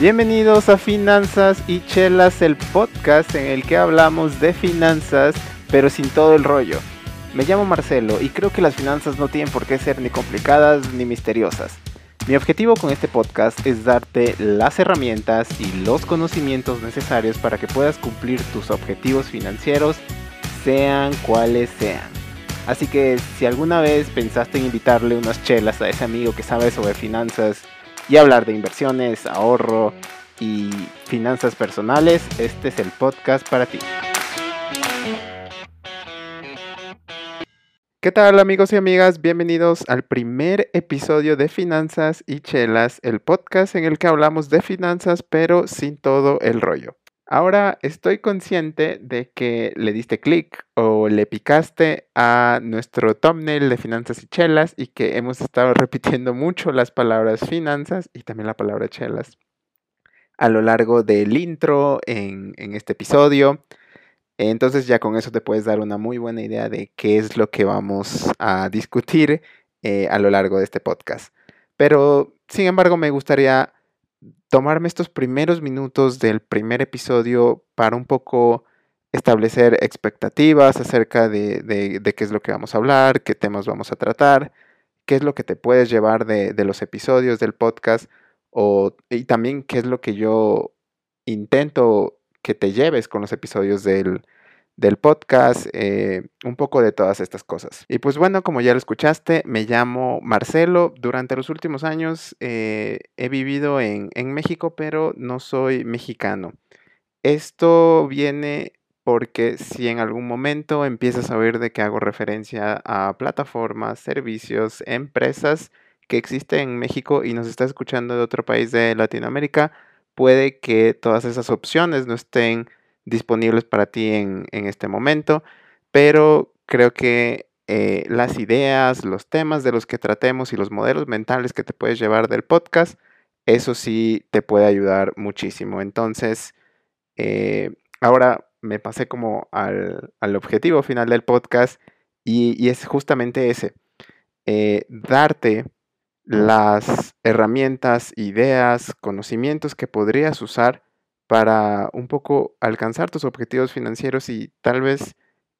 [0.00, 5.34] Bienvenidos a Finanzas y Chelas, el podcast en el que hablamos de finanzas,
[5.70, 6.78] pero sin todo el rollo.
[7.34, 10.90] Me llamo Marcelo y creo que las finanzas no tienen por qué ser ni complicadas
[10.94, 11.76] ni misteriosas.
[12.26, 17.66] Mi objetivo con este podcast es darte las herramientas y los conocimientos necesarios para que
[17.66, 19.96] puedas cumplir tus objetivos financieros,
[20.64, 22.08] sean cuales sean.
[22.66, 26.70] Así que si alguna vez pensaste en invitarle unas chelas a ese amigo que sabe
[26.70, 27.64] sobre finanzas
[28.10, 29.92] y hablar de inversiones, ahorro
[30.40, 30.70] y
[31.06, 33.78] finanzas personales, este es el podcast para ti.
[38.02, 39.20] ¿Qué tal amigos y amigas?
[39.20, 44.60] Bienvenidos al primer episodio de Finanzas y Chelas, el podcast en el que hablamos de
[44.60, 46.96] finanzas pero sin todo el rollo.
[47.32, 53.76] Ahora estoy consciente de que le diste clic o le picaste a nuestro thumbnail de
[53.76, 58.56] finanzas y chelas y que hemos estado repitiendo mucho las palabras finanzas y también la
[58.56, 59.38] palabra chelas
[60.38, 63.64] a lo largo del intro en, este episodio.
[64.36, 67.48] Entonces ya con eso te puedes dar una muy buena idea de qué es lo
[67.50, 69.42] que vamos a discutir
[69.82, 71.32] eh, a lo largo de este podcast.
[71.76, 73.72] Pero sin embargo me gustaría
[74.48, 78.64] tomarme estos primeros minutos del primer episodio para un poco
[79.12, 83.96] establecer expectativas acerca de, qué es lo que vamos a hablar, qué temas vamos a
[83.96, 84.52] tratar,
[85.06, 88.10] qué es lo que te puedes llevar de, los episodios del podcast
[88.50, 90.74] o, y también qué es lo que yo
[91.24, 94.22] intento que te lleves con los episodios del,
[94.80, 97.84] del podcast, eh, un poco de todas estas cosas.
[97.86, 100.94] Y pues bueno, como ya lo escuchaste, me llamo Marcelo.
[100.98, 106.54] Durante los últimos años eh, he vivido en, en México, pero no soy mexicano.
[107.22, 108.72] Esto viene
[109.04, 114.82] porque si en algún momento empiezas a ver de que hago referencia a plataformas, servicios,
[114.86, 115.72] empresas
[116.08, 119.72] que existen en México y nos estás escuchando de otro país de Latinoamérica,
[120.14, 122.66] puede que todas esas opciones no estén
[123.10, 125.42] disponibles para ti en, este momento,
[125.90, 131.06] pero creo que eh, las ideas, los temas de los que tratemos y los modelos
[131.06, 132.98] mentales que te puedes llevar del podcast,
[133.46, 135.80] eso sí te puede ayudar muchísimo.
[135.80, 136.54] Entonces,
[137.16, 141.80] eh, ahora me pasé como al, objetivo final del podcast
[142.24, 143.74] y, es justamente ese,
[144.46, 145.64] eh, darte
[146.24, 150.84] las herramientas, ideas, conocimientos que podrías usar
[151.30, 155.14] para un poco alcanzar tus objetivos financieros y tal vez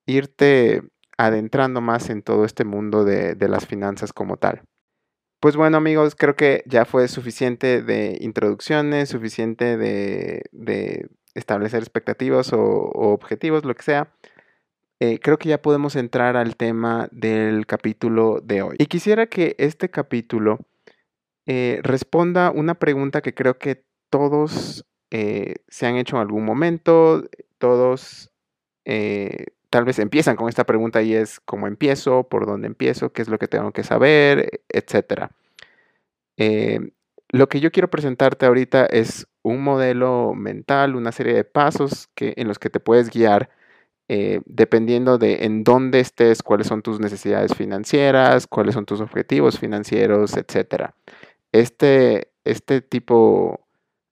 [0.05, 0.83] irte
[1.17, 4.63] adentrando más en todo este mundo de, las finanzas como tal.
[5.39, 12.59] Pues bueno amigos, creo que ya fue suficiente de introducciones, suficiente de, establecer expectativas o,
[12.59, 14.13] objetivos, lo que sea.
[14.99, 18.75] Eh, creo que ya podemos entrar al tema del capítulo de hoy.
[18.77, 20.59] Y quisiera que este capítulo
[21.47, 27.25] eh, responda una pregunta que creo que todos eh, se han hecho en algún momento,
[27.59, 28.31] todos
[28.85, 33.23] eh, tal vez empiezan con esta pregunta y es cómo empiezo, por dónde empiezo, qué
[33.23, 35.31] es lo que tengo que saber, etc.
[36.37, 36.93] Eh,
[37.29, 42.35] lo que yo quiero presentarte ahorita es un modelo mental, una serie de pasos que,
[42.37, 43.51] en los que te puedes guiar
[44.45, 50.37] dependiendo de en dónde estés, cuáles son tus necesidades financieras, cuáles son tus objetivos financieros,
[50.37, 50.91] etc.
[51.53, 53.61] Este, este tipo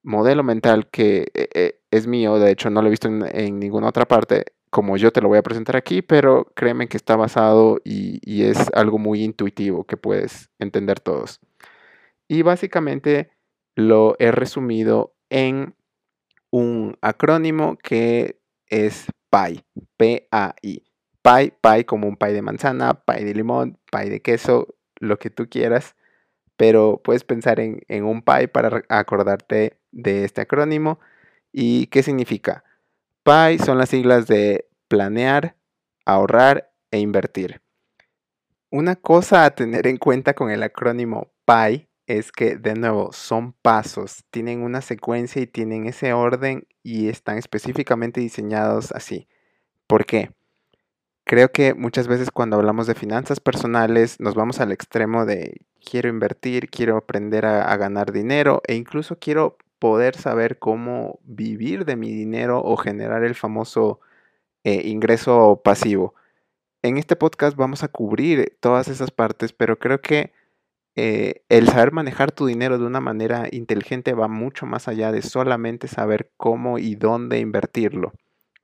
[0.02, 3.88] modelo mental que eh, eh, es mío, de hecho no lo he visto en, ninguna
[3.88, 7.80] otra parte, como yo te lo voy a presentar aquí, pero créeme que está basado
[7.84, 11.40] y, es algo muy intuitivo que puedes entender todos.
[12.28, 13.30] Y básicamente
[13.74, 15.74] lo he resumido en
[16.50, 19.64] un acrónimo que es PAI,
[19.96, 20.84] P-A-I.
[21.22, 25.30] PAI, PAI como un pie de manzana, pie de limón, pie de queso, lo que
[25.30, 25.94] tú quieras
[26.58, 31.00] pero puedes pensar en, un PI para acordarte de este acrónimo.
[31.52, 32.64] ¿Y qué significa?
[33.22, 35.56] PI son las siglas de planear,
[36.04, 37.60] ahorrar e invertir.
[38.70, 43.52] Una cosa a tener en cuenta con el acrónimo PI es que, de nuevo, son
[43.52, 49.28] pasos, tienen una secuencia y tienen ese orden y están específicamente diseñados así.
[49.86, 50.30] ¿Por qué?
[51.24, 56.08] Creo que muchas veces cuando hablamos de finanzas personales nos vamos al extremo de quiero
[56.08, 62.12] invertir, quiero aprender a, ganar dinero e incluso quiero poder saber cómo vivir de mi
[62.12, 64.00] dinero o generar el famoso
[64.64, 66.14] eh, ingreso pasivo.
[66.82, 70.32] En este podcast vamos a cubrir todas esas partes, pero creo que
[70.96, 75.22] eh, el saber manejar tu dinero de una manera inteligente va mucho más allá de
[75.22, 78.12] solamente saber cómo y dónde invertirlo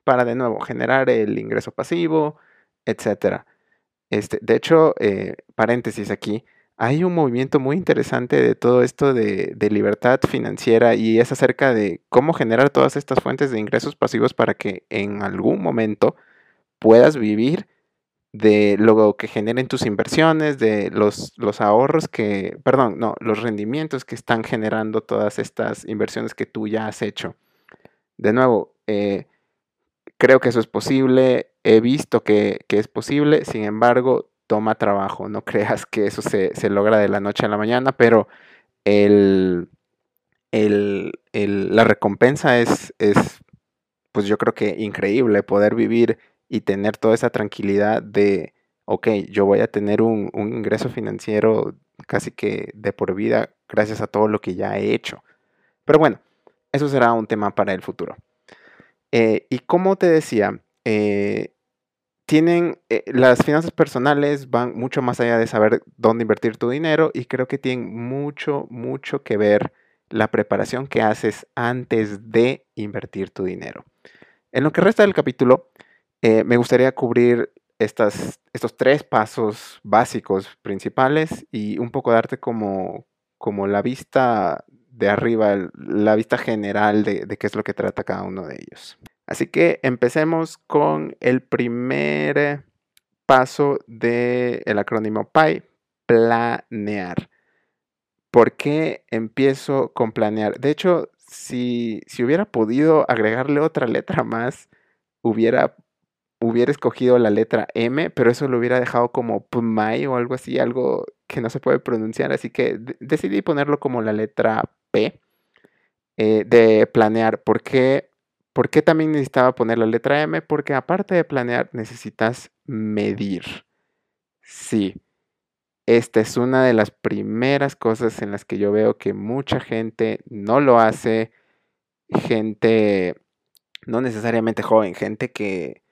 [0.05, 2.37] para de nuevo generar el ingreso pasivo,
[2.85, 3.47] etcétera.
[4.11, 6.45] Este, de hecho, eh, paréntesis aquí,
[6.77, 12.01] hay un movimiento muy interesante de todo esto de, libertad financiera y es acerca de
[12.09, 16.17] cómo generar todas estas fuentes de ingresos pasivos para que en algún momento
[16.79, 17.67] puedas vivir
[18.33, 24.17] de lo que generen tus inversiones, de los, ahorros que, perdón, no, los rendimientos que
[24.17, 27.37] están generando todas estas inversiones que tú ya has hecho.
[28.17, 29.27] De nuevo, eh,
[30.19, 35.43] creo que eso es posible, he visto que, es posible, sin embargo, toma trabajo, no
[35.43, 38.29] creas que eso se, se logra de la noche a la mañana, pero
[38.85, 39.69] el,
[40.53, 43.41] el, el, la recompensa es, es,
[44.13, 46.19] pues yo creo que increíble poder vivir
[46.49, 48.55] y tener toda esa tranquilidad de,
[48.85, 51.75] ok, yo voy a tener un, ingreso financiero
[52.07, 55.25] casi que de por vida gracias a todo lo que ya he hecho.
[55.85, 56.21] Pero bueno,
[56.73, 58.17] eso será un tema para el futuro.
[59.13, 61.54] Eh, y como te decía, eh,
[62.27, 67.11] tienen eh, las finanzas personales van mucho más allá de saber dónde invertir tu dinero
[67.13, 69.73] y creo que tienen mucho, mucho que ver
[70.09, 73.85] la preparación que haces antes de invertir tu dinero.
[74.53, 75.71] En lo que resta del capítulo,
[76.23, 83.07] eh, me gustaría cubrir estas, estos tres pasos básicos principales y un poco darte como,
[83.39, 88.23] como la vista de arriba, la vista general de, qué es lo que trata cada
[88.23, 88.97] uno de ellos.
[89.27, 92.65] Así que empecemos con el primer
[93.27, 95.63] paso del acrónimo PI,
[96.07, 97.31] planear.
[98.31, 100.59] ¿Por qué empiezo con planear?
[100.61, 104.69] De hecho, si, si hubiera podido agregarle otra letra más,
[105.23, 105.77] hubiera
[106.41, 110.59] hubiera escogido la letra M, pero eso lo hubiera dejado como PMAI o algo así,
[110.59, 115.21] algo que no se puede pronunciar, así que decidí ponerlo como la letra P
[116.17, 117.43] eh, de planear.
[117.43, 118.11] ¿Por qué?
[118.55, 120.41] ¿Por qué también necesitaba poner la letra M?
[120.41, 123.43] Porque aparte de planear, necesitas medir.
[124.41, 124.95] Sí,
[125.87, 130.21] esta es una de las primeras cosas en las que yo veo que mucha gente
[130.31, 131.33] no lo hace.
[132.09, 133.17] Gente,
[133.87, 135.83] no necesariamente joven, gente que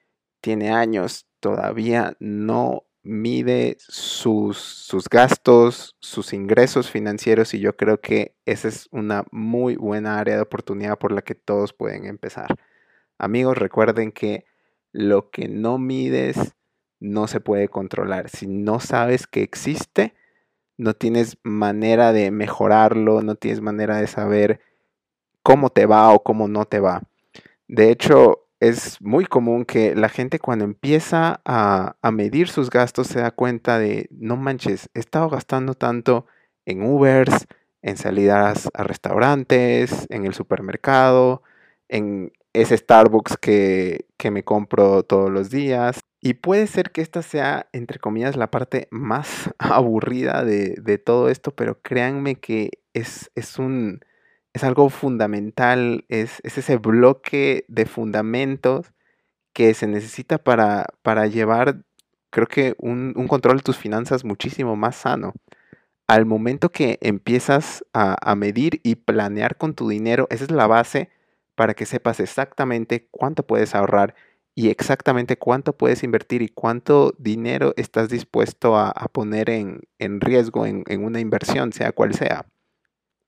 [0.41, 8.35] tiene años, todavía no mide sus, sus, gastos, sus ingresos financieros y yo creo que
[8.45, 12.55] esa es una muy buena área de oportunidad por la que todos pueden empezar.
[13.17, 14.45] Amigos, recuerden que
[14.91, 16.55] lo que no mides
[16.99, 18.29] no se puede controlar.
[18.29, 20.13] Si no sabes que existe,
[20.77, 24.61] no tienes manera de mejorarlo, no tienes manera de saber
[25.43, 27.03] cómo te va o cómo no te va.
[27.67, 33.19] De hecho, es muy común que la gente cuando empieza a, medir sus gastos se
[33.19, 36.27] da cuenta de, no manches, he estado gastando tanto
[36.65, 37.45] en Ubers,
[37.81, 41.43] en salidas a restaurantes, en el supermercado,
[41.89, 45.99] en ese Starbucks que, me compro todos los días.
[46.21, 51.51] Y puede ser que esta sea, entre comillas, la parte más aburrida de, todo esto,
[51.51, 53.99] pero créanme que es, es un
[54.53, 58.93] es algo fundamental, es, ese bloque de fundamentos
[59.53, 61.83] que se necesita para, para llevar,
[62.29, 65.33] creo que, un, control de tus finanzas muchísimo más sano.
[66.07, 70.67] Al momento que empiezas a, a medir y planear con tu dinero, esa es la
[70.67, 71.09] base
[71.55, 74.15] para que sepas exactamente cuánto puedes ahorrar
[74.55, 79.81] y exactamente cuánto puedes invertir y cuánto dinero estás dispuesto a, poner en,
[80.21, 82.45] riesgo en, en, una inversión, sea cual sea.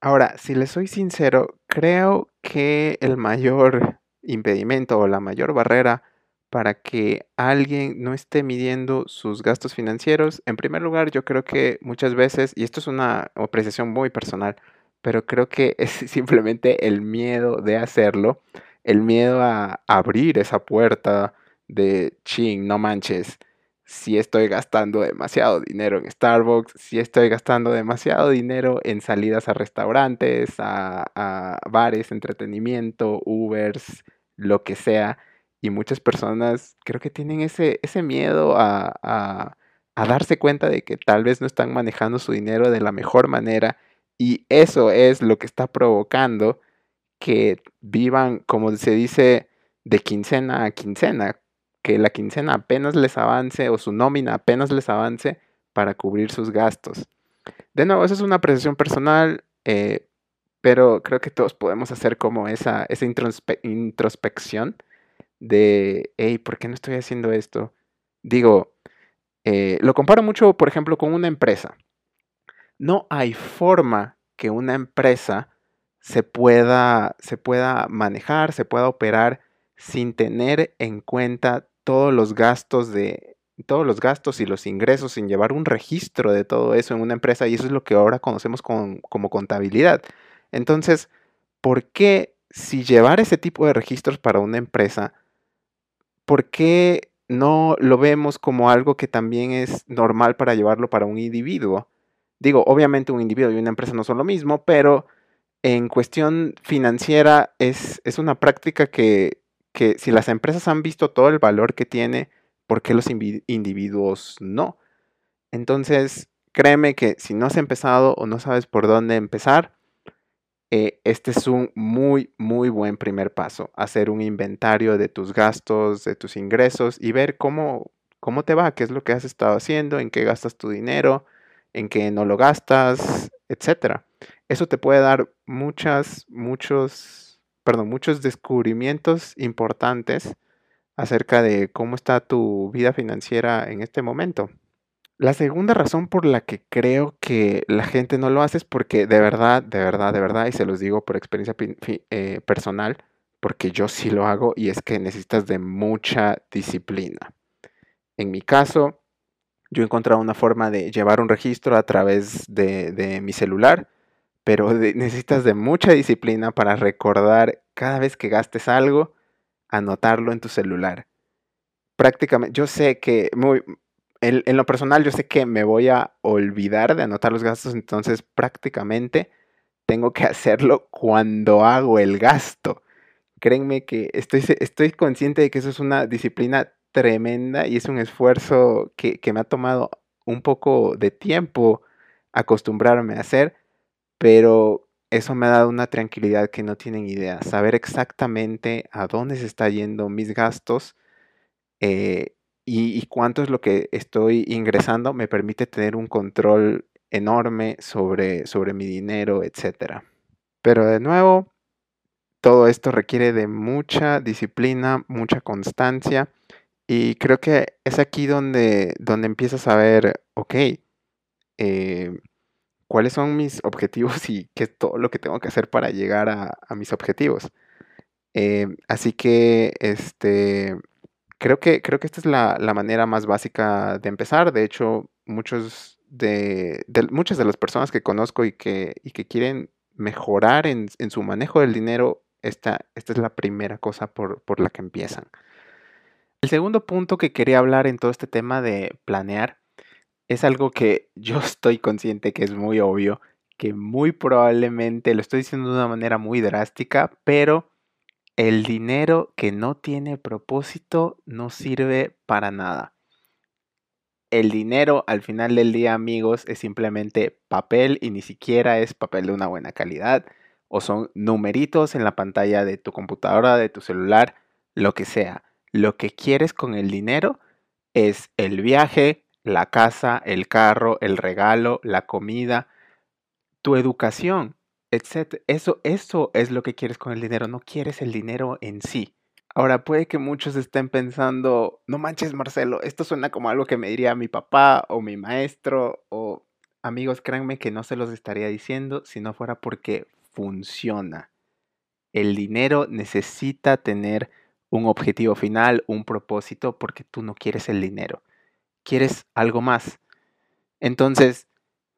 [0.01, 6.03] Ahora, si le soy sincero, creo que el mayor impedimento o la mayor barrera
[6.49, 11.79] para que alguien no esté midiendo sus gastos financieros, en primer lugar, yo creo que
[11.81, 14.55] muchas veces, y esto es una apreciación muy personal,
[15.01, 18.41] pero creo que es simplemente el miedo de hacerlo,
[18.83, 21.33] el miedo a abrir esa puerta
[21.67, 23.39] de ching, no manches,
[23.85, 29.53] si estoy gastando demasiado dinero en Starbucks, si estoy gastando demasiado dinero en salidas a
[29.53, 34.03] restaurantes, a, bares, entretenimiento, Ubers,
[34.35, 35.19] lo que sea.
[35.61, 39.57] Y muchas personas creo que tienen ese, ese miedo a, a,
[39.95, 43.27] a darse cuenta de que tal vez no están manejando su dinero de la mejor
[43.27, 43.77] manera.
[44.17, 46.59] Y eso es lo que está provocando
[47.19, 49.49] que vivan, como se dice,
[49.83, 51.39] de quincena a quincena,
[51.85, 55.39] que la quincena apenas les avance o su nómina apenas les avance
[55.71, 57.07] para cubrir sus gastos.
[57.75, 60.07] De nuevo, eso es una apreciación personal, eh,
[60.61, 64.77] pero creo que todos podemos hacer como esa, esa introspección
[65.39, 67.71] de, hey, ¿por qué no estoy haciendo esto?
[68.23, 68.73] Digo,
[69.43, 71.77] eh, lo comparo mucho, por ejemplo, con una empresa.
[72.79, 75.49] No hay forma que una empresa
[75.99, 79.41] se pueda, se pueda manejar, se pueda operar
[79.77, 85.29] sin tener en cuenta todos los gastos de todos los gastos y los ingresos sin
[85.29, 88.19] llevar un registro de todo eso en una empresa y eso es lo que ahora
[88.19, 90.01] conocemos como contabilidad.
[90.51, 91.09] Entonces,
[91.61, 95.13] ¿por qué si llevar ese tipo de registros para una empresa,
[96.25, 101.17] por qué no lo vemos como algo que también es normal para llevarlo para un
[101.17, 101.87] individuo?
[102.39, 105.05] Digo, obviamente un individuo y una empresa no son lo mismo, pero
[105.63, 109.41] en cuestión financiera es, es una práctica que,
[109.75, 112.31] que si las empresas han visto todo el valor que tiene,
[112.65, 114.79] ¿por qué los individuos no?
[115.51, 119.75] Entonces, créeme que si no has empezado o no sabes por dónde empezar,
[120.71, 123.71] eh, este es un muy, muy buen primer paso.
[123.75, 128.73] Hacer un inventario de tus gastos, de tus ingresos y ver cómo, cómo te va,
[128.73, 131.25] qué es lo que has estado haciendo, en qué gastas tu dinero,
[131.73, 134.01] en qué no lo gastas, etc.
[134.49, 137.24] Eso te puede dar muchas, muchos,
[137.65, 140.35] perdón, muchos descubrimientos importantes
[140.95, 144.49] acerca de cómo está tu vida financiera en este momento.
[145.17, 149.07] La segunda razón por la que creo que la gente no lo hace es porque
[149.07, 151.55] de verdad, de verdad, de verdad, y se los digo por experiencia
[152.09, 152.97] eh, personal,
[153.39, 157.33] porque yo sí lo hago y es que necesitas de mucha disciplina.
[158.17, 159.01] En mi caso,
[159.71, 163.89] yo he encontrado una forma de llevar un registro a través de, mi celular,
[164.45, 169.15] pero necesitas de mucha disciplina para recordar cada vez que gastes algo,
[169.69, 171.07] anotarlo en tu celular.
[171.95, 173.63] Prácticamente, yo sé que muy,
[174.21, 178.21] en, lo personal, yo sé que me voy a olvidar de anotar los gastos, entonces
[178.21, 179.31] prácticamente
[179.87, 182.83] tengo que hacerlo cuando hago el gasto.
[183.39, 187.97] Créanme que estoy, estoy consciente de que eso es una disciplina tremenda y es un
[187.97, 189.89] esfuerzo que, que me ha tomado
[190.23, 191.81] un poco de tiempo
[192.31, 193.55] acostumbrarme a hacer,
[194.17, 197.41] pero eso me ha dado una tranquilidad que no tienen idea.
[197.41, 200.95] Saber exactamente a dónde se está yendo mis gastos
[201.79, 208.47] eh, y, cuánto es lo que estoy ingresando me permite tener un control enorme sobre,
[208.47, 210.01] sobre mi dinero, etc.
[210.61, 211.53] Pero de nuevo,
[212.41, 216.29] todo esto requiere de mucha disciplina, mucha constancia
[216.87, 220.55] y creo que es aquí donde, donde empiezas a ver, ok,
[221.57, 222.19] eh,
[222.95, 226.29] cuáles son mis objetivos y qué es todo lo que tengo que hacer para llegar
[226.29, 227.51] a, mis objetivos.
[228.33, 230.77] Em, así que, este,
[231.37, 234.53] creo que, creo que esta es la, manera más básica de empezar.
[234.53, 240.65] De hecho, muchos de, muchas de las personas que conozco y que, que quieren mejorar
[240.65, 244.81] en, su manejo del dinero, esta, esta es la primera cosa por, por la que
[244.81, 245.25] empiezan.
[246.39, 249.57] El segundo punto que quería hablar en todo este tema de planear
[250.27, 253.21] es algo que yo estoy consciente que es muy obvio,
[253.57, 257.71] que muy probablemente lo estoy diciendo de una manera muy drástica, pero
[258.35, 262.93] el dinero que no tiene propósito no sirve para nada.
[264.29, 269.27] El dinero al final del día, amigos, es simplemente papel y ni siquiera es papel
[269.27, 270.25] de una buena calidad
[270.67, 274.35] o son numeritos en la pantalla de tu computadora, de tu celular,
[274.73, 275.43] lo que sea.
[275.71, 277.39] Lo que quieres con el dinero
[277.93, 282.67] es el viaje, la casa, el carro, el regalo, la comida,
[283.61, 284.55] tu educación,
[284.91, 285.41] etc.
[285.47, 289.13] Eso, eso es lo que quieres con el dinero, no quieres el dinero en sí.
[289.53, 293.87] Ahora, puede que muchos estén pensando, no manches Marcelo, esto suena como algo que me
[293.87, 296.43] diría mi papá o mi maestro o
[296.81, 301.29] amigos, créanme que no se los estaría diciendo si no fuera porque funciona.
[302.13, 304.31] El dinero necesita tener
[304.69, 308.23] un objetivo final, un propósito, porque tú no quieres el dinero
[308.85, 309.99] quieres algo más.
[310.79, 311.47] Entonces,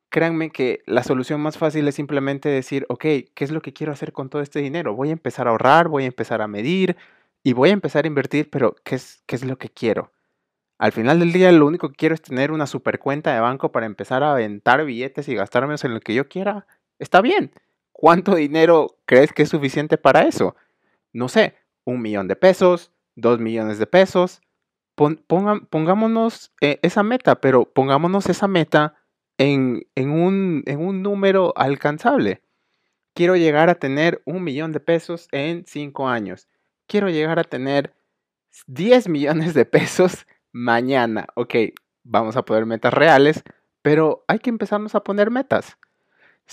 [0.10, 3.92] créanme que la solución más fácil es simplemente decir, ok, ¿qué es lo que quiero
[3.92, 4.96] hacer con todo este dinero?
[4.96, 6.98] Voy a empezar a ahorrar, voy a empezar a medir
[7.44, 10.12] y voy a empezar a invertir, pero ¿qué es, lo que quiero?
[10.80, 13.72] Al final del día lo único que quiero es tener una super cuenta de banco
[13.72, 16.68] para empezar a aventar billetes y gastarme en lo que yo quiera.
[17.00, 17.52] Está bien.
[17.92, 20.56] ¿Cuánto dinero crees que es suficiente para eso?
[21.14, 24.42] No sé, un millón de pesos, dos millones de pesos,
[24.98, 28.96] pongámonos eh, esa meta, pero pongámonos esa meta
[29.38, 30.64] en, un,
[31.04, 32.42] número alcanzable.
[33.14, 36.48] Quiero llegar a tener un millón de pesos en cinco años.
[36.88, 37.94] Quiero llegar a tener
[38.66, 41.28] 10 millones de pesos mañana.
[41.36, 41.56] Ok,
[42.04, 43.44] vamos a poner metas reales,
[43.84, 45.78] pero hay que empezarnos a poner metas.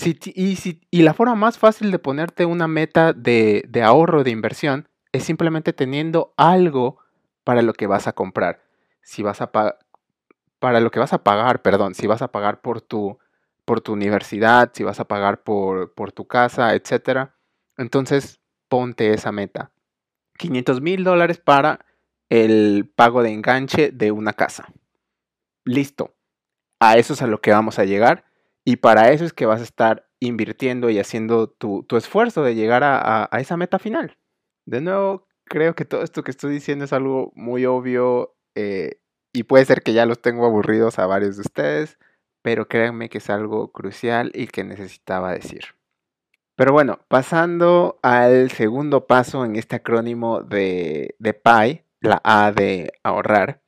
[0.04, 5.72] y, la forma más fácil de ponerte una meta de ahorro, de inversión, es simplemente
[5.72, 7.03] teniendo algo
[7.44, 8.62] para lo que vas a comprar.
[9.02, 12.80] Si vas a para lo que vas a pagar, perdón, si vas a pagar por
[12.80, 13.18] tu,
[13.64, 17.30] por tu universidad, si vas a pagar por, por tu casa, etc.
[17.76, 19.72] Entonces, ponte esa meta.
[20.38, 21.84] 500 mil dólares para
[22.28, 24.72] el pago de enganche de una casa.
[25.64, 26.14] listo.
[26.80, 28.24] A eso es a lo que vamos a llegar
[28.64, 32.82] y para eso es que vas a estar invirtiendo y haciendo tu, esfuerzo de llegar
[32.84, 34.18] a, esa meta final.
[34.66, 38.98] De nuevo, creo que todo esto que estoy diciendo es algo muy obvio eh,
[39.32, 41.98] y puede ser que ya los tengo aburridos a varios de ustedes,
[42.42, 45.64] pero créanme que es algo crucial y que necesitaba decir.
[46.56, 52.92] Pero bueno, pasando al segundo paso en este acrónimo de, de PI, la A de
[53.02, 53.60] ahorrar,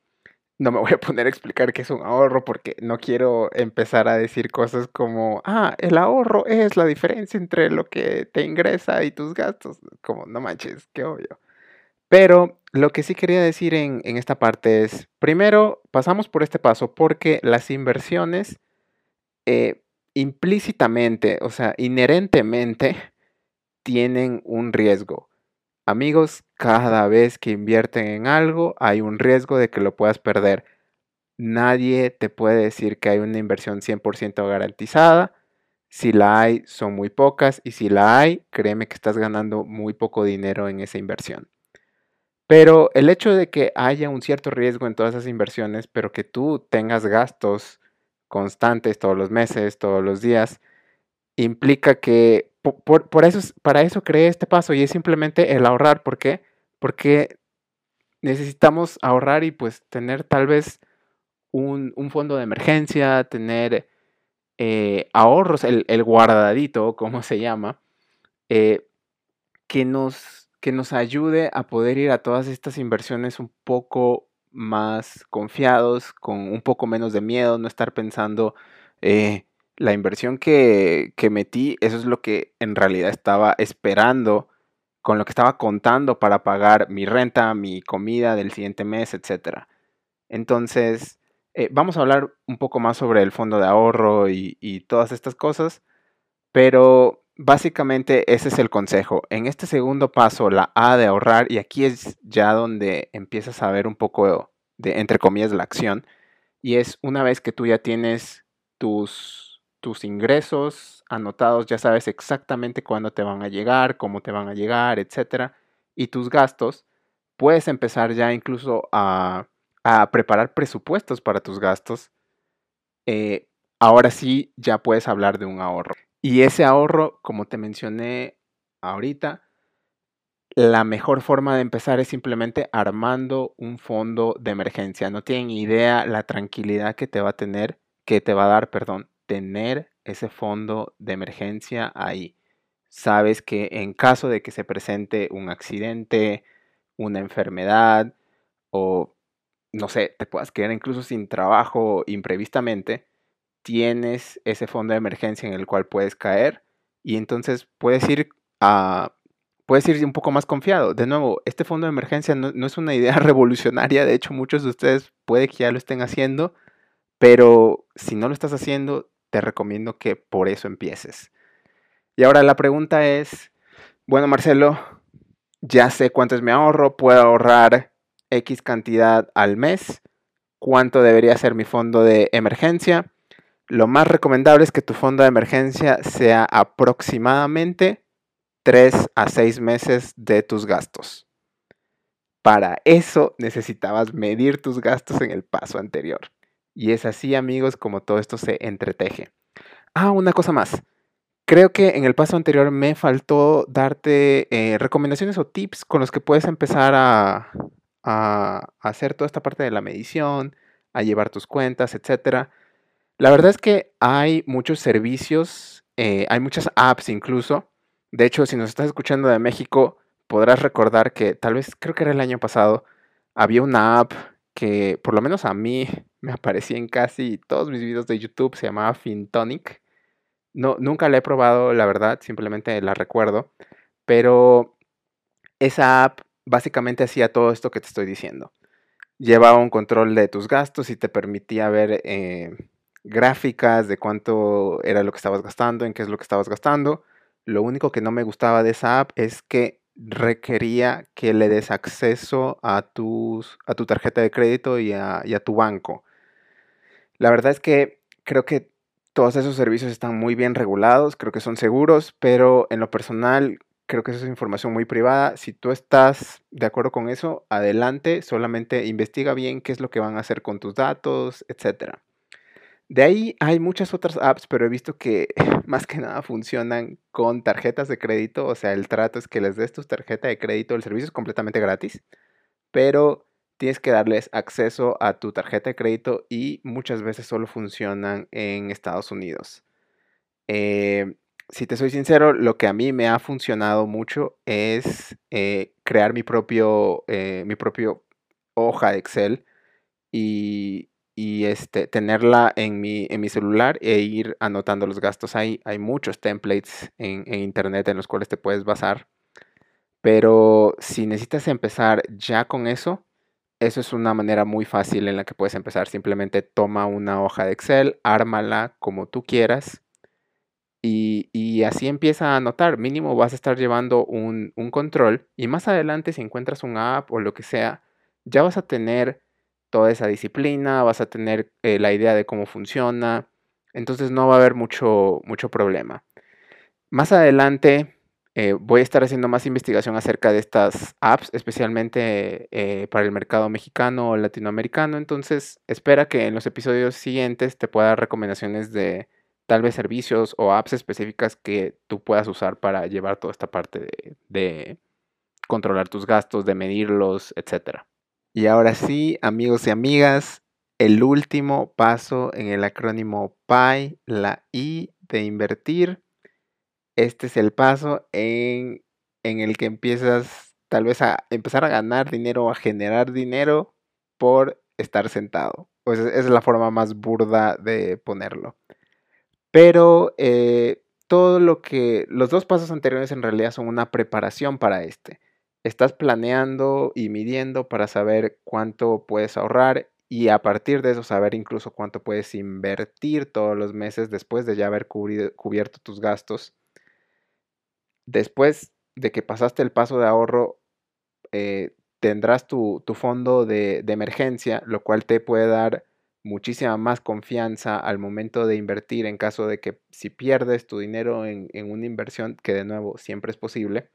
[0.59, 4.07] no me voy a poner a explicar qué es un ahorro porque no quiero empezar
[4.07, 9.03] a decir cosas como, ah, el ahorro es la diferencia entre lo que te ingresa
[9.03, 9.79] y tus gastos.
[10.01, 11.39] Como, no manches, qué obvio.
[12.09, 16.93] Pero lo que sí quería decir en, esta parte es, primero, pasamos por este paso
[16.93, 18.59] porque las inversiones
[19.45, 19.83] eh,
[20.13, 22.95] implícitamente, o sea, inherentemente,
[23.83, 25.29] tienen un riesgo.
[25.85, 30.65] Amigos, cada vez que invierten en algo hay un riesgo de que lo puedas perder.
[31.37, 35.33] Nadie te puede decir que hay una inversión 100% garantizada.
[35.89, 39.93] Si la hay, son muy pocas y si la hay, créeme que estás ganando muy
[39.93, 41.47] poco dinero en esa inversión.
[42.47, 46.23] Pero el hecho de que haya un cierto riesgo en todas esas inversiones, pero que
[46.23, 47.81] tú tengas gastos
[48.27, 50.61] constantes todos los meses, todos los días,
[51.35, 56.03] implica que por, eso, para eso creé este paso y es simplemente el ahorrar.
[56.03, 56.41] ¿Por qué?
[56.79, 57.37] Porque
[58.21, 60.79] necesitamos ahorrar y pues tener tal vez
[61.51, 63.87] un, fondo de emergencia, tener
[64.57, 67.79] eh, ahorros, el, guardadito, como se llama,
[68.49, 68.87] eh,
[69.67, 75.25] que, nos, que nos ayude a poder ir a todas estas inversiones un poco más
[75.29, 78.53] confiados, con un poco menos de miedo, no estar pensando,
[79.01, 79.45] eh,
[79.77, 84.49] la inversión que, metí, eso es lo que en realidad estaba esperando,
[85.01, 89.67] con lo que estaba contando para pagar mi renta, mi comida del siguiente mes, etc.
[90.27, 91.21] Entonces,
[91.53, 95.33] eh, vamos a hablar un poco más sobre el fondo de ahorro y todas estas
[95.33, 95.81] cosas,
[96.51, 99.23] pero básicamente ese es el consejo.
[99.29, 103.71] En este segundo paso, la A de ahorrar, y aquí es ya donde empiezas a
[103.71, 106.05] ver un poco de, entre comillas, la acción,
[106.61, 108.45] y es una vez que tú ya tienes
[108.77, 109.47] tus
[109.79, 114.53] tus ingresos anotados, ya sabes exactamente cuándo te van a llegar, cómo te van a
[114.53, 115.55] llegar, etcétera,
[115.95, 116.85] y tus gastos,
[117.37, 119.47] puedes empezar ya incluso a,
[120.11, 122.11] preparar presupuestos para tus gastos.
[123.05, 123.47] Eh,
[123.79, 125.95] ahora sí ya puedes hablar de un ahorro.
[126.21, 128.37] Y ese ahorro, como te mencioné
[128.81, 129.43] ahorita,
[130.55, 135.11] la mejor forma de empezar es simplemente armando un fondo de emergencia.
[135.11, 138.69] No tienen idea la tranquilidad que te va a tener, que te va a dar,
[138.71, 142.35] perdón, tener ese fondo de emergencia ahí.
[142.89, 146.43] Sabes que en caso de que se presente un accidente,
[146.97, 148.15] una enfermedad
[148.71, 149.15] o,
[149.73, 153.06] no sé, te puedas quedar incluso sin trabajo imprevistamente,
[153.67, 156.63] tienes ese fondo de emergencia en el cual puedes caer
[157.03, 158.29] y entonces puedes ir
[158.61, 159.11] a
[159.65, 160.93] puedes ir un poco más confiado.
[160.93, 164.63] De nuevo, este fondo de emergencia no, no, es una idea revolucionaria, de hecho muchos
[164.63, 166.53] de ustedes puede que ya lo estén haciendo,
[167.17, 171.33] pero si no lo estás haciendo, te recomiendo que por eso empieces.
[172.15, 173.51] Y ahora la pregunta es,
[174.05, 174.79] bueno Marcelo,
[175.59, 177.91] ya sé cuánto es mi ahorro, puedo ahorrar
[178.29, 180.01] X cantidad al mes,
[180.57, 183.11] cuánto debería ser mi fondo de emergencia.
[183.69, 188.05] Lo más recomendable es que tu fondo de emergencia sea aproximadamente
[188.63, 191.27] 3 a 6 meses de tus gastos.
[192.41, 196.31] Para eso necesitabas medir tus gastos en el paso anterior.
[196.73, 199.31] Y es así, amigos, como todo esto se entreteje.
[199.93, 200.83] Ah, una cosa más.
[201.45, 206.11] Creo que en el paso anterior me faltó darte eh, recomendaciones o tips con los
[206.11, 207.51] que puedes empezar a,
[208.79, 210.55] hacer toda esta parte de la medición,
[210.93, 212.49] a llevar tus cuentas, etc.
[213.19, 217.71] La verdad es que hay muchos servicios, eh, hay muchas apps incluso.
[218.11, 222.03] De hecho, si nos estás escuchando de México, podrás recordar que tal vez, creo que
[222.03, 222.85] era el año pasado,
[223.35, 224.13] había una app
[224.53, 225.87] que por lo menos a mí
[226.21, 229.81] me aparecía en casi todos mis videos de YouTube, se llamaba Fintonic.
[230.53, 233.53] No, nunca la he probado, la verdad, simplemente la recuerdo,
[234.05, 234.77] pero
[235.59, 238.53] esa app básicamente hacía todo esto que te estoy diciendo.
[239.19, 242.55] Llevaba un control de tus gastos y te permitía ver eh,
[243.07, 247.03] gráficas de cuánto era lo que estabas gastando, en qué es lo que estabas gastando.
[247.45, 251.71] Lo único que no me gustaba de esa app es que requería que le des
[251.71, 256.03] acceso a, tus, a tu tarjeta de crédito y a, tu banco.
[257.17, 258.69] La verdad es que creo que
[259.13, 263.57] todos esos servicios están muy bien regulados, creo que son seguros, pero en lo personal
[263.87, 265.37] creo que eso es información muy privada.
[265.37, 269.99] Si tú estás de acuerdo con eso, adelante, solamente investiga bien qué es lo que
[269.99, 271.95] van a hacer con tus datos, etc.
[272.89, 275.27] De ahí hay muchas otras apps, pero he visto que
[275.65, 279.55] más que nada funcionan con tarjetas de crédito, o sea, el trato es que les
[279.57, 282.01] des tu tarjeta de crédito, el servicio es completamente gratis,
[282.71, 288.27] pero tienes que darles acceso a tu tarjeta de crédito y muchas veces solo funcionan
[288.31, 289.65] en Estados Unidos.
[290.47, 291.17] Eh,
[291.49, 296.13] si te soy sincero, lo que a mí me ha funcionado mucho es eh, crear
[296.13, 298.03] mi propio, eh, mi propio
[298.53, 299.45] hoja de Excel
[300.11, 305.35] y, este, tenerla en mi, en mi celular e ir anotando los gastos.
[305.35, 309.07] Hay, muchos templates en, en internet en los cuales te puedes basar.
[310.01, 313.05] Pero si necesitas empezar ya con eso,
[313.59, 315.87] eso es una manera muy fácil en la que puedes empezar.
[315.87, 319.81] Simplemente toma una hoja de Excel, ármala como tú quieras
[320.81, 326.13] y, así empieza a notar, mínimo vas a estar llevando un, control y más adelante
[326.13, 327.83] si encuentras un app o lo que sea,
[328.25, 329.21] ya vas a tener
[329.69, 333.29] toda esa disciplina, vas a tener eh, la idea de cómo funciona,
[333.73, 336.03] entonces no va a haber mucho, mucho problema.
[336.89, 337.97] Más adelante
[338.35, 343.11] eh, voy a estar haciendo más investigación acerca de estas apps, especialmente eh, para el
[343.11, 348.71] mercado mexicano o latinoamericano, entonces espera que en los episodios siguientes te pueda dar recomendaciones
[348.71, 349.07] de
[349.47, 353.87] tal vez servicios o apps específicas que tú puedas usar para llevar toda esta parte
[354.29, 354.77] de,
[355.47, 357.85] controlar tus gastos, de medirlos, etc.
[358.37, 360.43] Y ahora sí, amigos y amigas,
[360.77, 366.03] el último paso en el acrónimo PI, la I de invertir.
[366.95, 368.83] Este es el paso en,
[369.23, 373.73] el que empiezas tal vez a empezar a ganar dinero o a generar dinero
[374.19, 375.67] por estar sentado.
[375.83, 378.55] Pues es la forma más burda de ponerlo.
[379.49, 384.83] Pero eh, todo lo que, los dos pasos anteriores en realidad son una preparación para
[384.83, 385.19] este.
[385.67, 391.33] Estás planeando y midiendo para saber cuánto puedes ahorrar y a partir de eso saber
[391.33, 396.55] incluso cuánto puedes invertir todos los meses después de ya haber cubierto tus gastos.
[398.05, 400.61] Después de que pasaste el paso de ahorro,
[401.33, 405.83] eh, tendrás tu, fondo de, de, emergencia, lo cual te puede dar
[406.23, 411.25] muchísima más confianza al momento de invertir en caso de que si pierdes tu dinero
[411.25, 413.89] en, una inversión, que de nuevo siempre es posible,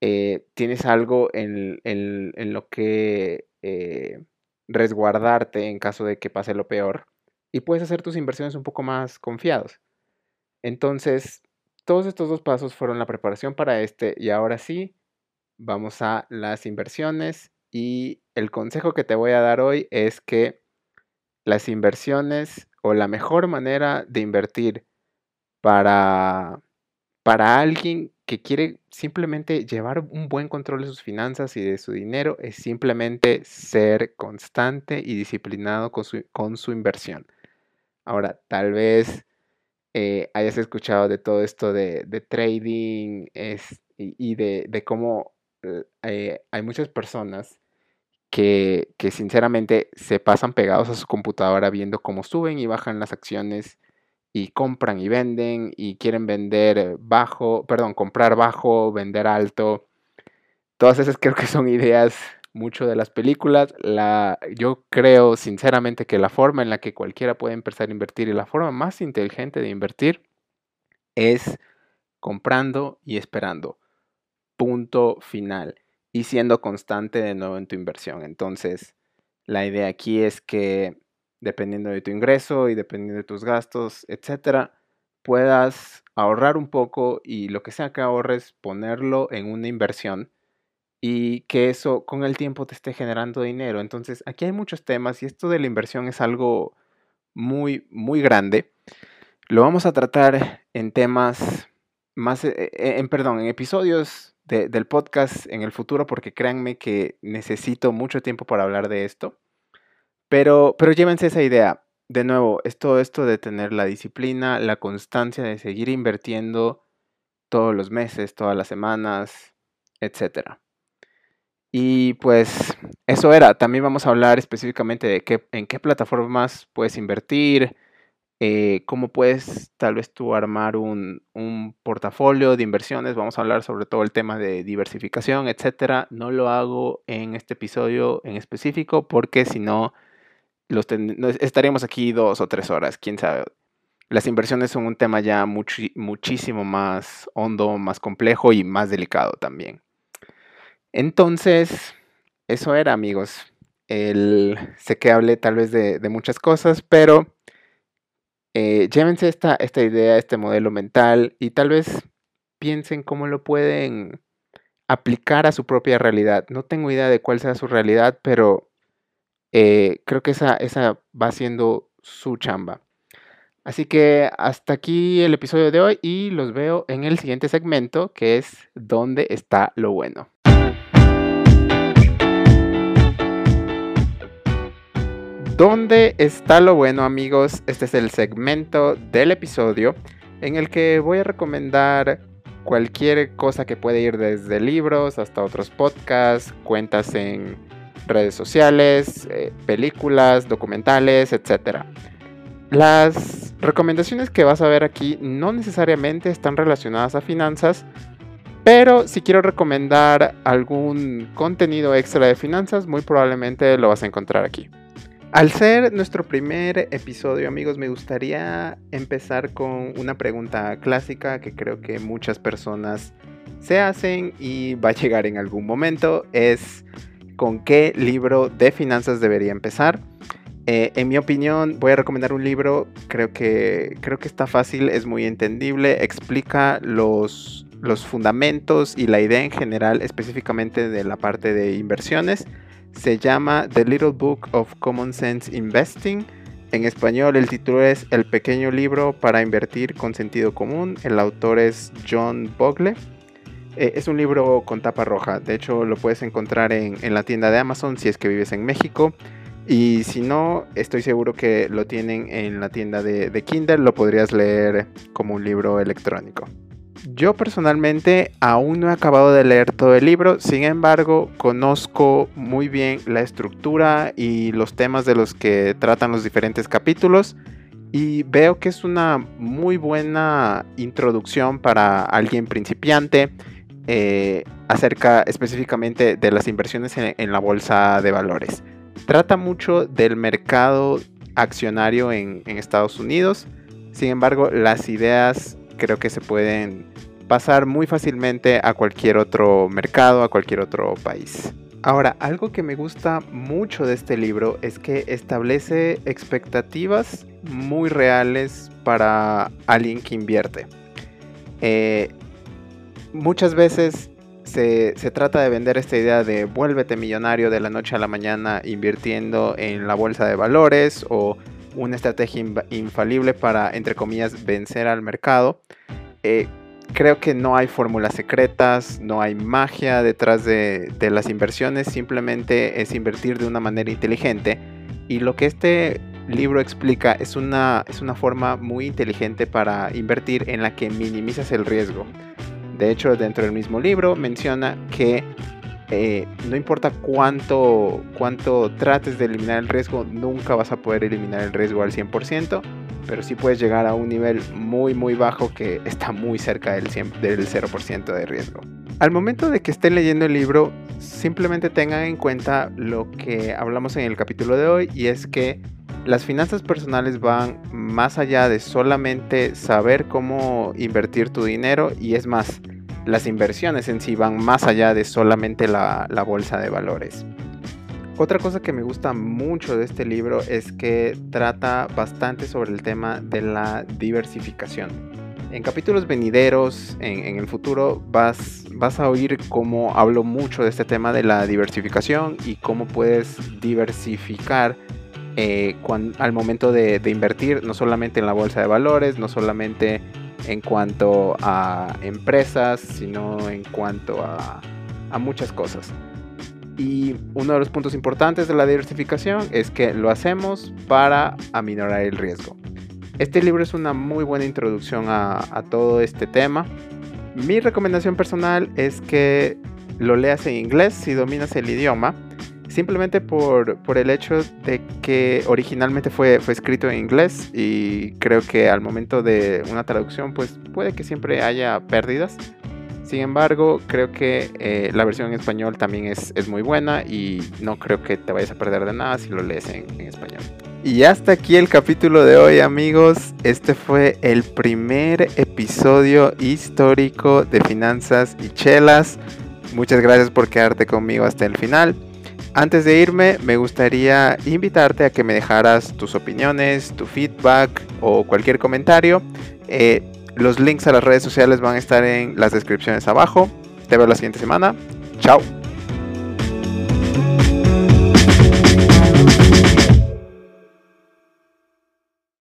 [0.00, 1.80] eh, tienes algo en,
[2.52, 4.24] lo que eh,
[4.68, 7.06] resguardarte en caso de que pase lo peor
[7.52, 9.80] y puedes hacer tus inversiones un poco más confiados.
[10.62, 11.42] Entonces,
[11.84, 14.94] todos estos dos pasos fueron la preparación para este y ahora sí,
[15.58, 20.62] vamos a las inversiones y el consejo que te voy a dar hoy es que
[21.44, 24.86] las inversiones o la mejor manera de invertir
[25.60, 26.60] para,
[27.26, 31.90] para alguien que quiere simplemente llevar un buen control de sus finanzas y de su
[31.90, 37.26] dinero es simplemente ser constante y disciplinado con su, con su inversión.
[38.04, 39.26] Ahora, tal vez
[39.92, 43.26] eh, hayas escuchado de todo esto de, trading
[43.96, 45.32] y, de, cómo
[46.04, 47.58] eh, hay muchas personas
[48.30, 53.80] que, sinceramente se pasan pegados a su computadora viendo cómo suben y bajan las acciones
[54.38, 59.88] y compran y venden y quieren vender bajo, perdón, comprar bajo, vender alto.
[60.76, 62.14] Todas esas creo que son ideas
[62.52, 63.74] mucho de las películas.
[63.78, 68.28] La, yo creo sinceramente que la forma en la que cualquiera puede empezar a invertir
[68.28, 70.20] y la forma más inteligente de invertir
[71.14, 71.56] es
[72.20, 73.78] comprando y esperando.
[74.58, 75.76] Punto final
[76.12, 78.22] y siendo constante de nuevo en tu inversión.
[78.22, 78.94] Entonces,
[79.46, 80.98] la idea aquí es que
[81.46, 84.74] dependiendo de tu ingreso y dependiendo de tus gastos, etcétera,
[85.22, 90.30] puedas ahorrar un poco y lo que sea que ahorres, ponerlo en una inversión
[91.00, 93.80] y que eso con el tiempo te esté generando dinero.
[93.80, 96.76] Entonces, aquí hay muchos temas y esto de la inversión es algo
[97.32, 98.72] muy, muy grande.
[99.48, 101.68] Lo vamos a tratar en temas
[102.16, 107.18] más, eh, eh, en, perdón, en episodios del podcast en el futuro porque créanme que
[107.20, 109.38] necesito mucho tiempo para hablar de esto.
[110.28, 111.84] Pero, pero llévense esa idea.
[112.08, 116.84] De nuevo, es todo esto de tener la disciplina, la constancia de seguir invirtiendo
[117.48, 119.54] todos los meses, todas las semanas,
[120.00, 120.58] etc.
[121.72, 123.54] Y pues eso era.
[123.54, 127.76] También vamos a hablar específicamente de qué, en qué plataformas puedes invertir,
[128.38, 131.22] eh, cómo puedes tal vez tú armar un,
[131.82, 133.14] portafolio de inversiones.
[133.14, 136.06] Vamos a hablar sobre todo el tema de diversificación, etcétera.
[136.10, 139.94] No lo hago en este episodio en específico porque si no,
[140.68, 143.44] estaríamos aquí dos o tres horas, quién sabe.
[144.08, 149.82] las inversiones son un tema ya muchísimo más hondo, más complejo y más delicado también.
[150.92, 151.94] Entonces,
[152.48, 153.52] eso era, amigos.
[153.88, 157.26] El, sé que hablé tal vez de, muchas cosas, pero
[158.54, 162.02] eh, llévense esta, esta idea, este modelo mental y tal vez
[162.58, 164.20] piensen cómo lo pueden
[164.88, 166.46] aplicar a su propia realidad.
[166.48, 168.65] No tengo idea de cuál sea su realidad, pero
[169.52, 172.80] eh, creo que esa, esa va siendo su chamba.
[173.64, 178.12] Así que hasta aquí el episodio de hoy y los veo en el siguiente segmento
[178.12, 180.28] que es ¿Dónde está lo bueno?
[185.56, 187.62] ¿Dónde está lo bueno amigos?
[187.66, 189.94] Este es el segmento del episodio
[190.42, 192.20] en el que voy a recomendar
[192.62, 197.56] cualquier cosa que puede ir desde libros hasta otros podcasts, cuentas en
[198.06, 201.84] redes sociales, eh, películas, documentales, etc.
[202.70, 207.84] Las recomendaciones que vas a ver aquí no necesariamente están relacionadas a finanzas,
[208.64, 214.44] pero si quiero recomendar algún contenido extra de finanzas, muy probablemente lo vas a encontrar
[214.44, 214.68] aquí.
[215.32, 221.80] Al ser nuestro primer episodio, amigos, me gustaría empezar con una pregunta clásica que creo
[221.80, 223.12] que muchas personas
[223.60, 226.24] se hacen y va a llegar en algún momento.
[226.32, 226.84] Es
[227.36, 230.00] ¿con qué libro de finanzas debería empezar?
[230.66, 234.88] Eh, en mi opinión, voy a recomendar un libro, creo que, creo que está fácil,
[234.88, 241.16] es muy entendible, explica los, los fundamentos y la idea en general específicamente de la
[241.16, 242.46] parte de inversiones
[242.96, 246.24] se llama The Little Book of Common Sense Investing.
[246.72, 250.96] En español el título es El pequeño libro para invertir con sentido común.
[251.04, 252.94] El autor es John Bogle.
[253.76, 255.40] Eh, es un libro con tapa roja.
[255.40, 258.64] De hecho lo puedes encontrar en, la tienda de Amazon si es que vives en
[258.64, 259.14] México.
[259.68, 263.78] Y si no, estoy seguro que lo tienen en la tienda de, de Kindle.
[263.78, 266.46] Lo podrías leer como un libro electrónico.
[267.14, 272.68] Yo personalmente aún no he acabado de leer todo el libro, sin embargo conozco muy
[272.68, 277.36] bien la estructura y los temas de los que tratan los diferentes capítulos
[277.92, 283.30] y veo que es una muy buena introducción para alguien principiante
[283.86, 288.62] eh, acerca específicamente de las inversiones en, la bolsa de valores.
[289.06, 291.00] Trata mucho del mercado
[291.34, 293.46] accionario en Estados Unidos,
[293.92, 296.86] sin embargo las ideas creo que se pueden
[297.28, 301.52] pasar muy fácilmente a cualquier otro mercado, a cualquier otro país.
[301.82, 308.70] Ahora, algo que me gusta mucho de este libro es que establece expectativas muy reales
[308.82, 310.66] para alguien que invierte.
[311.60, 312.08] Eh,
[313.16, 314.10] muchas veces
[314.44, 318.62] se, trata de vender esta idea de vuélvete millonario de la noche a la mañana
[318.64, 321.36] invirtiendo en la bolsa de valores o
[321.74, 325.60] una estrategia infalible para, entre comillas, vencer al mercado.
[326.22, 326.46] Eh,
[326.94, 332.94] creo que no hay fórmulas secretas, no hay magia detrás de, las inversiones, simplemente es
[332.94, 334.58] invertir de una manera inteligente.
[335.08, 340.48] Y lo que este libro explica es una, es una forma muy inteligente para invertir
[340.48, 342.06] en la que minimizas el riesgo.
[342.78, 345.24] De hecho, dentro del mismo libro menciona que
[345.90, 351.42] eh, no importa cuánto, cuánto trates de eliminar el riesgo, nunca vas a poder eliminar
[351.42, 352.60] el riesgo al 100%,
[353.06, 356.84] pero sí puedes llegar a un nivel muy muy bajo que está muy cerca del,
[357.20, 358.60] del 0% de riesgo.
[358.98, 363.96] Al momento de que estén leyendo el libro, simplemente tengan en cuenta lo que hablamos
[363.96, 365.60] en el capítulo de hoy y es que
[366.06, 372.26] las finanzas personales van más allá de solamente saber cómo invertir tu dinero y es
[372.26, 372.60] más,
[373.04, 377.26] las inversiones en sí van más allá de solamente la, bolsa de valores.
[378.18, 382.82] Otra cosa que me gusta mucho de este libro es que trata bastante sobre el
[382.82, 384.90] tema de la diversificación.
[385.50, 388.64] En capítulos venideros, en, el futuro, vas,
[388.98, 394.76] a oír cómo hablo mucho de este tema de la diversificación y cómo puedes diversificar
[395.36, 395.76] eh,
[396.18, 400.00] al momento de, de, invertir, no solamente en la bolsa de valores, no solamente
[400.46, 404.60] en cuanto a empresas, sino en cuanto a,
[405.18, 405.92] muchas cosas.
[406.76, 412.02] Y uno de los puntos importantes de la diversificación es que lo hacemos para aminorar
[412.02, 412.54] el riesgo.
[413.18, 416.66] Este libro es una muy buena introducción a, a, todo este tema.
[417.34, 419.56] Mi recomendación personal es que
[419.98, 422.14] lo leas en inglés si dominas el idioma
[422.76, 428.82] simplemente por, el hecho de que originalmente fue, escrito en inglés y creo que al
[428.82, 432.36] momento de una traducción pues puede que siempre haya pérdidas.
[433.02, 437.78] Sin embargo, creo que eh, la versión en español también es, muy buena y no
[437.78, 440.42] creo que te vayas a perder de nada si lo lees en, español.
[440.84, 443.32] Y hasta aquí el capítulo de hoy amigos.
[443.42, 449.18] Este fue el primer episodio histórico de Finanzas y Chelas.
[449.72, 451.96] Muchas gracias por quedarte conmigo hasta el final.
[452.56, 458.24] Antes de irme, me gustaría invitarte a que me dejaras tus opiniones, tu feedback o
[458.24, 459.20] cualquier comentario.
[459.68, 460.02] Eh,
[460.36, 463.50] los links a las redes sociales van a estar en las descripciones abajo.
[463.90, 464.74] Te veo la siguiente semana.
[465.20, 465.42] Chao.